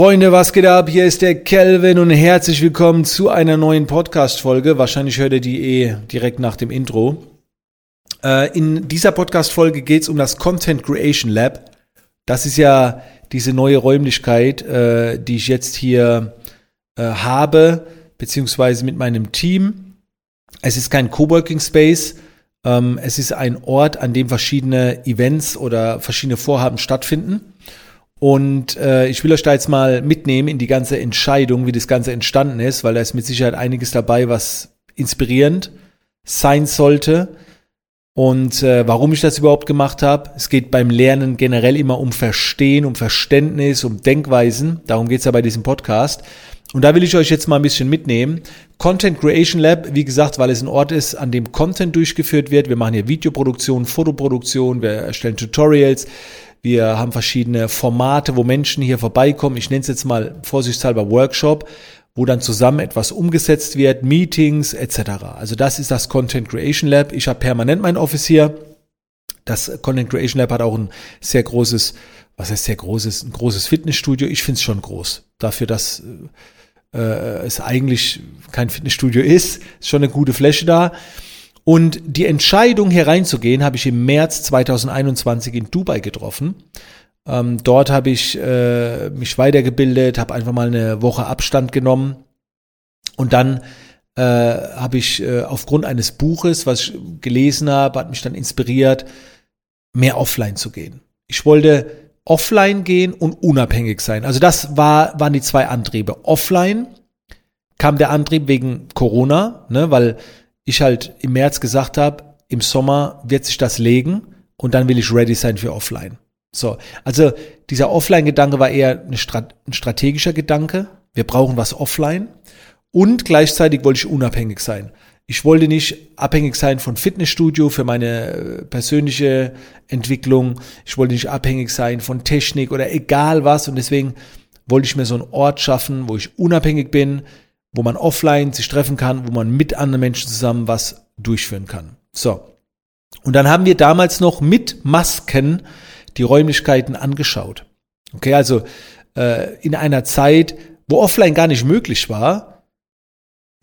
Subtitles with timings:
[0.00, 0.88] Freunde, was geht ab?
[0.88, 4.78] Hier ist der Kelvin und herzlich willkommen zu einer neuen Podcast-Folge.
[4.78, 7.22] Wahrscheinlich hört ihr die eh direkt nach dem Intro.
[8.24, 11.76] Äh, in dieser Podcast-Folge geht es um das Content Creation Lab.
[12.24, 13.02] Das ist ja
[13.32, 16.32] diese neue Räumlichkeit, äh, die ich jetzt hier
[16.96, 17.86] äh, habe,
[18.16, 19.96] beziehungsweise mit meinem Team.
[20.62, 22.14] Es ist kein Coworking Space.
[22.64, 27.49] Ähm, es ist ein Ort, an dem verschiedene Events oder verschiedene Vorhaben stattfinden.
[28.20, 31.88] Und äh, ich will euch da jetzt mal mitnehmen in die ganze Entscheidung, wie das
[31.88, 35.72] Ganze entstanden ist, weil da ist mit Sicherheit einiges dabei, was inspirierend
[36.24, 37.34] sein sollte.
[38.12, 40.30] Und äh, warum ich das überhaupt gemacht habe.
[40.36, 44.80] Es geht beim Lernen generell immer um Verstehen, um Verständnis, um Denkweisen.
[44.86, 46.22] Darum geht's ja bei diesem Podcast.
[46.74, 48.42] Und da will ich euch jetzt mal ein bisschen mitnehmen.
[48.76, 52.68] Content Creation Lab, wie gesagt, weil es ein Ort ist, an dem Content durchgeführt wird.
[52.68, 56.06] Wir machen hier Videoproduktion, Fotoproduktion, wir erstellen Tutorials,
[56.62, 59.56] wir haben verschiedene Formate, wo Menschen hier vorbeikommen.
[59.56, 61.68] Ich nenne es jetzt mal vorsichtshalber Workshop,
[62.14, 65.24] wo dann zusammen etwas umgesetzt wird, Meetings etc.
[65.38, 67.12] Also das ist das Content Creation Lab.
[67.12, 68.58] Ich habe permanent mein Office hier.
[69.44, 71.94] Das Content Creation Lab hat auch ein sehr großes,
[72.36, 74.28] was heißt sehr großes, ein großes Fitnessstudio.
[74.28, 75.30] Ich finde es schon groß.
[75.38, 76.02] Dafür, dass
[76.92, 78.20] äh, es eigentlich
[78.52, 80.92] kein Fitnessstudio ist, ist schon eine gute Fläche da.
[81.70, 86.56] Und die Entscheidung, hier reinzugehen, habe ich im März 2021 in Dubai getroffen.
[87.28, 92.16] Ähm, dort habe ich äh, mich weitergebildet, habe einfach mal eine Woche Abstand genommen.
[93.16, 93.60] Und dann
[94.16, 99.04] äh, habe ich äh, aufgrund eines Buches, was ich gelesen habe, hat mich dann inspiriert,
[99.92, 101.02] mehr offline zu gehen.
[101.28, 101.88] Ich wollte
[102.24, 104.24] offline gehen und unabhängig sein.
[104.24, 106.24] Also das war, waren die zwei Antriebe.
[106.24, 106.88] Offline
[107.78, 110.16] kam der Antrieb wegen Corona, ne, weil
[110.64, 114.22] ich halt im März gesagt habe, im Sommer wird sich das legen
[114.56, 116.18] und dann will ich ready sein für offline.
[116.52, 117.32] So, also
[117.70, 120.88] dieser Offline-Gedanke war eher ein, Strat ein strategischer Gedanke.
[121.14, 122.28] Wir brauchen was offline.
[122.90, 124.90] Und gleichzeitig wollte ich unabhängig sein.
[125.26, 129.52] Ich wollte nicht abhängig sein von Fitnessstudio für meine äh, persönliche
[129.86, 130.60] Entwicklung.
[130.84, 133.68] Ich wollte nicht abhängig sein von Technik oder egal was.
[133.68, 134.14] Und deswegen
[134.66, 137.22] wollte ich mir so einen Ort schaffen, wo ich unabhängig bin,
[137.72, 141.96] wo man offline sich treffen kann, wo man mit anderen Menschen zusammen was durchführen kann.
[142.12, 142.56] So.
[143.22, 145.62] Und dann haben wir damals noch mit Masken
[146.16, 147.66] die Räumlichkeiten angeschaut.
[148.12, 148.62] Okay, also
[149.16, 150.56] äh, in einer Zeit,
[150.88, 152.64] wo offline gar nicht möglich war,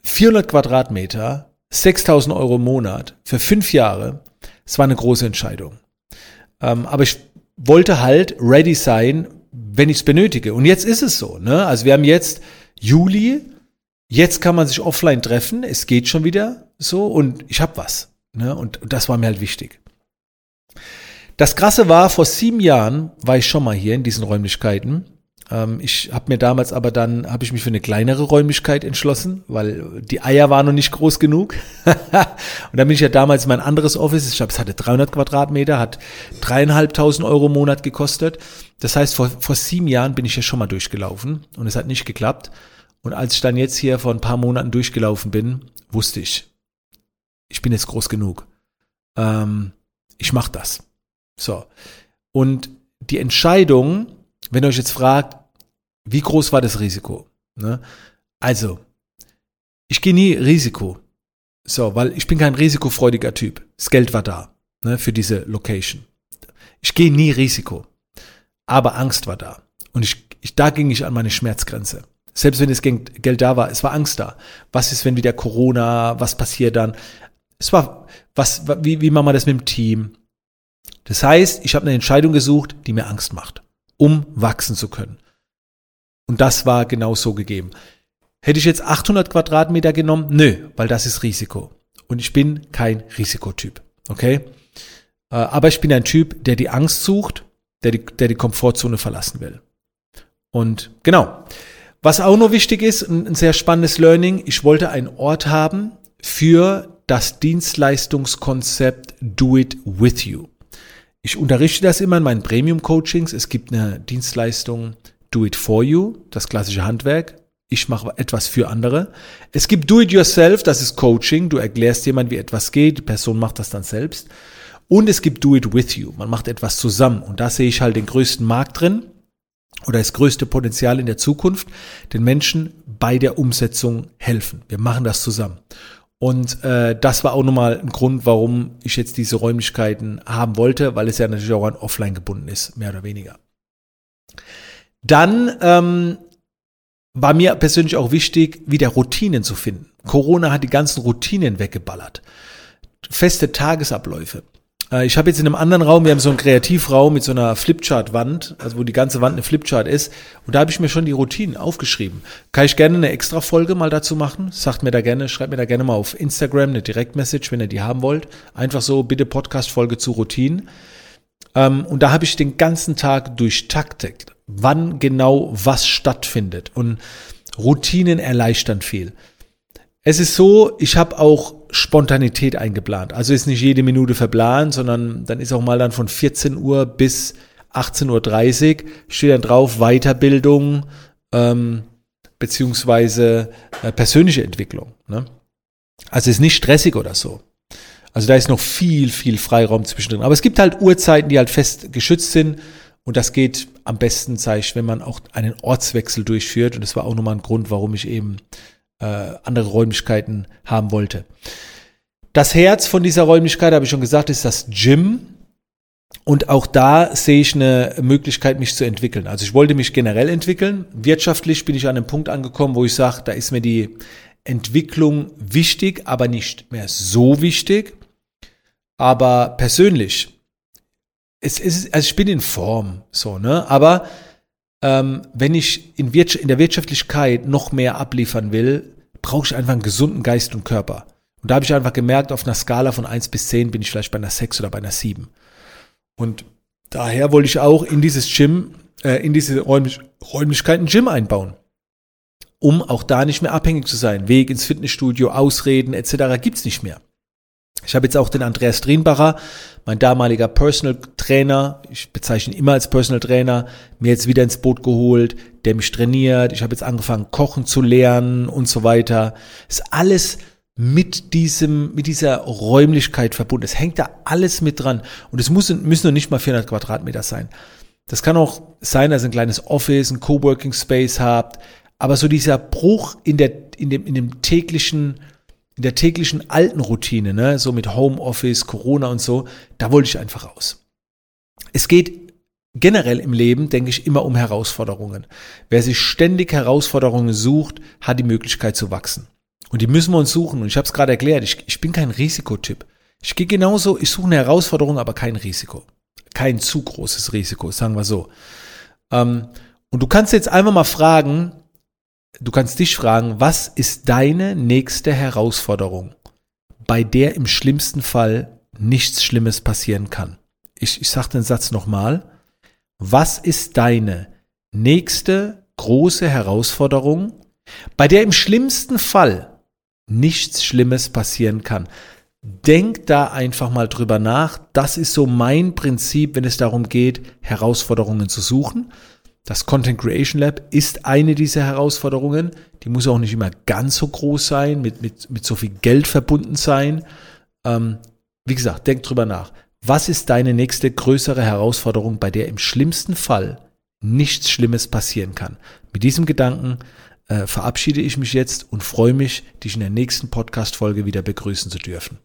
[0.03, 4.21] 400 Quadratmeter, 6000 Euro im Monat für fünf Jahre,
[4.65, 5.79] es war eine große Entscheidung.
[6.61, 7.17] Ähm, aber ich
[7.57, 10.53] wollte halt ready sein, wenn ich es benötige.
[10.53, 11.39] Und jetzt ist es so.
[11.39, 11.65] Ne?
[11.65, 12.41] Also wir haben jetzt
[12.79, 13.41] Juli,
[14.07, 18.13] Jetzt kann man sich offline treffen, es geht schon wieder so und ich habe was.
[18.33, 18.55] Ne?
[18.55, 19.79] Und, das war mir halt wichtig.
[21.35, 25.05] Das Krasse war, vor sieben Jahren war ich schon mal hier in diesen Räumlichkeiten.
[25.51, 29.43] Ähm, ich habe mir damals aber dann, habe ich mich für eine kleinere Räumlichkeit entschlossen,
[29.47, 31.55] weil die Eier waren noch nicht groß genug.
[31.85, 31.95] und
[32.73, 35.79] dann bin ich ja damals in mein anderes Office, ich glaube, es hatte 300 Quadratmeter,
[35.79, 35.99] hat
[36.41, 38.39] dreieinhalbtausend Euro im Monat gekostet.
[38.79, 41.87] Das heißt, vor, vor sieben Jahren bin ich ja schon mal durchgelaufen und es hat
[41.87, 42.51] nicht geklappt.
[43.07, 46.51] Und als ich dann jetzt hier vor ein paar Monaten durchgelaufen bin, wusste ich,
[47.47, 48.45] ich bin jetzt groß genug.
[49.15, 49.71] Ähm,
[50.17, 50.83] ich mache das.
[51.39, 51.65] So.
[52.33, 52.69] Und
[52.99, 54.07] die Entscheidung,
[54.51, 55.37] wenn ihr euch jetzt fragt,
[56.03, 57.29] wie groß war das Risiko?
[57.55, 57.79] Ne?
[58.41, 58.77] Also,
[59.87, 60.99] ich gehe nie Risiko.
[61.63, 63.65] So, weil ich bin kein risikofreudiger Typ.
[63.77, 66.03] Das Geld war da ne, für diese Location.
[66.81, 67.87] Ich gehe nie Risiko.
[68.65, 69.61] Aber Angst war da.
[69.93, 72.03] Und ich, ich, da ging ich an meine Schmerzgrenze.
[72.37, 74.37] Selbst wenn das Geld da war, es war Angst da.
[74.71, 76.95] Was ist, wenn wieder Corona, was passiert dann?
[77.57, 78.05] Es war,
[78.35, 80.13] was, wie, wie machen wir das mit dem Team?
[81.05, 83.63] Das heißt, ich habe eine Entscheidung gesucht, die mir Angst macht,
[83.97, 85.17] um wachsen zu können.
[86.27, 87.71] Und das war genau so gegeben.
[88.45, 90.27] Hätte ich jetzt 800 Quadratmeter genommen?
[90.29, 91.71] Nö, weil das ist Risiko.
[92.07, 93.81] Und ich bin kein Risikotyp.
[94.09, 94.41] Okay?
[95.31, 97.45] Äh, aber ich bin ein Typ, der die Angst sucht,
[97.83, 99.59] der die, der die Komfortzone verlassen will.
[100.51, 101.43] Und genau.
[102.01, 106.99] Was auch noch wichtig ist, ein, sehr spannendes Learning, ich wollte einen Ort haben für
[107.07, 110.47] das Dienstleistungskonzept Do It With You.
[111.23, 113.33] Ich unterrichte das immer in meinen Premium-Coachings.
[113.33, 114.95] Es gibt eine Dienstleistung
[115.31, 117.35] Do It For You, das klassische Handwerk.
[117.69, 119.11] Ich mache etwas für andere.
[119.51, 121.49] Es gibt Do It Yourself, das ist Coaching.
[121.49, 122.99] Du erklärst jemand, wie etwas geht.
[122.99, 124.29] Die Person macht das dann selbst.
[124.87, 126.13] Und es gibt Do It With You.
[126.15, 127.23] Man macht etwas zusammen.
[127.23, 129.07] Und da sehe ich halt den größten Markt drin
[129.85, 131.67] oder das größte Potenzial in der Zukunft,
[132.13, 134.63] den Menschen bei der Umsetzung helfen.
[134.67, 135.59] Wir machen das zusammen.
[136.19, 140.95] Und äh, das war auch nochmal ein Grund, warum ich jetzt diese Räumlichkeiten haben wollte,
[140.95, 143.37] weil es ja natürlich auch an Offline gebunden ist, mehr oder weniger.
[145.03, 146.17] Dann ähm,
[147.13, 149.91] war mir persönlich auch wichtig, wieder Routinen zu finden.
[150.05, 152.23] Corona hat die ganzen Routinen weggeballert.
[153.09, 154.43] Feste Tagesabläufe.
[154.91, 157.31] Äh, ich habe jetzt in einem anderen Raum, wir haben so einen Kreativraum mit so
[157.31, 160.13] einer Flipchart-Wand, also wo die ganze Wand eine Flipchart ist.
[160.45, 162.21] Und da habe ich mir schon die Routinen aufgeschrieben.
[162.51, 164.51] Kann ich gerne eine extra Folge mal dazu machen?
[164.51, 167.67] Sagt mir da gerne, schreibt mir da gerne mal auf Instagram eine Direktmessage, wenn ihr
[167.67, 168.27] die haben wollt.
[168.53, 170.69] Einfach so, bitte Podcast-Folge zu Routinen.
[171.55, 176.71] Ähm, und da habe ich den ganzen Tag durchtaktet, wann genau was stattfindet.
[176.73, 176.99] Und
[177.57, 179.13] Routinen erleichtern viel.
[180.03, 183.13] Es ist so, ich habe auch Spontanität eingeplant.
[183.13, 186.85] Also ist nicht jede Minute verplant, sondern dann ist auch mal dann von 14 Uhr
[186.85, 187.33] bis
[187.73, 190.85] 18.30 Uhr steht dann drauf Weiterbildung
[191.33, 191.83] ähm,
[192.39, 193.49] beziehungsweise
[193.83, 194.93] äh, persönliche Entwicklung.
[195.07, 195.25] Ne?
[196.09, 197.41] Also ist nicht stressig oder so.
[198.13, 200.23] Also da ist noch viel, viel Freiraum zwischendrin.
[200.23, 202.59] Aber es gibt halt Uhrzeiten, die halt fest geschützt sind.
[203.03, 206.75] Und das geht am besten, sage ich, wenn man auch einen Ortswechsel durchführt.
[206.75, 208.37] Und das war auch nochmal ein Grund, warum ich eben
[208.99, 209.05] äh,
[209.43, 211.25] andere Räumlichkeiten haben wollte.
[212.33, 215.21] Das Herz von dieser Räumlichkeit, habe ich schon gesagt, ist das Gym.
[216.23, 219.27] Und auch da sehe ich eine Möglichkeit, mich zu entwickeln.
[219.27, 220.85] Also ich wollte mich generell entwickeln.
[220.93, 223.97] Wirtschaftlich bin ich an einem Punkt angekommen, wo ich sage, da ist mir die
[224.43, 227.93] Entwicklung wichtig, aber nicht mehr so wichtig.
[228.97, 230.39] Aber persönlich,
[231.39, 233.69] es ist, also ich bin in Form, so, ne?
[233.69, 234.07] Aber
[234.81, 239.81] ähm, wenn ich in, in der Wirtschaftlichkeit noch mehr abliefern will, brauche ich einfach einen
[239.81, 241.05] gesunden Geist und Körper.
[241.41, 243.91] Und da habe ich einfach gemerkt, auf einer Skala von 1 bis 10 bin ich
[243.91, 245.27] vielleicht bei einer 6 oder bei einer 7.
[246.19, 246.45] Und
[246.89, 249.99] daher wollte ich auch in dieses Gym, äh, in diese Räumlich
[250.33, 251.53] Räumlichkeiten Gym einbauen.
[252.59, 254.27] Um auch da nicht mehr abhängig zu sein.
[254.27, 256.41] Weg ins Fitnessstudio, Ausreden etc.
[256.41, 257.01] gibt's nicht mehr.
[257.87, 259.37] Ich habe jetzt auch den Andreas Drienbacher,
[259.85, 263.65] mein damaliger Personal Trainer, ich bezeichne ihn immer als Personal Trainer,
[263.99, 266.51] mir jetzt wieder ins Boot geholt, der mich trainiert.
[266.51, 269.33] Ich habe jetzt angefangen, kochen zu lernen und so weiter.
[269.69, 270.37] Ist alles
[270.75, 273.63] mit diesem, mit dieser Räumlichkeit verbunden.
[273.63, 275.01] Es hängt da alles mit dran.
[275.31, 277.47] Und es muss, müssen noch nicht mal 400 Quadratmeter sein.
[278.07, 281.59] Das kann auch sein, dass ihr ein kleines Office, ein Coworking Space habt.
[281.99, 285.21] Aber so dieser Bruch in der, in dem, in dem täglichen,
[285.77, 289.47] in der täglichen alten Routine, ne, so mit Homeoffice, Corona und so,
[289.77, 290.85] da wollte ich einfach raus.
[291.71, 292.33] Es geht
[292.73, 295.27] generell im Leben, denke ich, immer um Herausforderungen.
[295.69, 299.27] Wer sich ständig Herausforderungen sucht, hat die Möglichkeit zu wachsen.
[299.69, 300.61] Und die müssen wir uns suchen.
[300.61, 302.85] Und ich habe es gerade erklärt, ich, ich bin kein Risikotyp.
[303.21, 305.83] Ich gehe genauso, ich suche eine Herausforderung, aber kein Risiko.
[306.33, 308.29] Kein zu großes Risiko, sagen wir so.
[309.11, 309.47] Ähm,
[309.89, 311.51] und du kannst jetzt einfach mal fragen,
[312.39, 316.15] du kannst dich fragen, was ist deine nächste Herausforderung,
[316.85, 320.37] bei der im schlimmsten Fall nichts Schlimmes passieren kann?
[320.79, 322.31] Ich, ich sage den Satz nochmal.
[322.99, 324.33] Was ist deine
[324.71, 327.33] nächste große Herausforderung,
[327.95, 329.59] bei der im schlimmsten Fall
[330.09, 331.87] nichts Schlimmes passieren kann?
[332.41, 334.59] Denk da einfach mal drüber nach.
[334.71, 338.93] Das ist so mein Prinzip, wenn es darum geht, Herausforderungen zu suchen.
[339.47, 342.51] Das Content Creation Lab ist eine dieser Herausforderungen.
[342.83, 346.05] Die muss auch nicht immer ganz so groß sein, mit, mit, mit so viel Geld
[346.05, 347.05] verbunden sein.
[347.65, 347.97] Ähm,
[348.43, 349.53] wie gesagt, denk drüber nach.
[349.85, 353.61] Was ist deine nächste größere Herausforderung, bei der im schlimmsten Fall
[354.03, 355.55] nichts Schlimmes passieren kann?
[355.93, 356.79] Mit diesem Gedanken
[357.29, 361.71] äh, verabschiede ich mich jetzt und freue mich, dich in der nächsten Podcast-Folge wieder begrüßen
[361.71, 362.19] zu dürfen.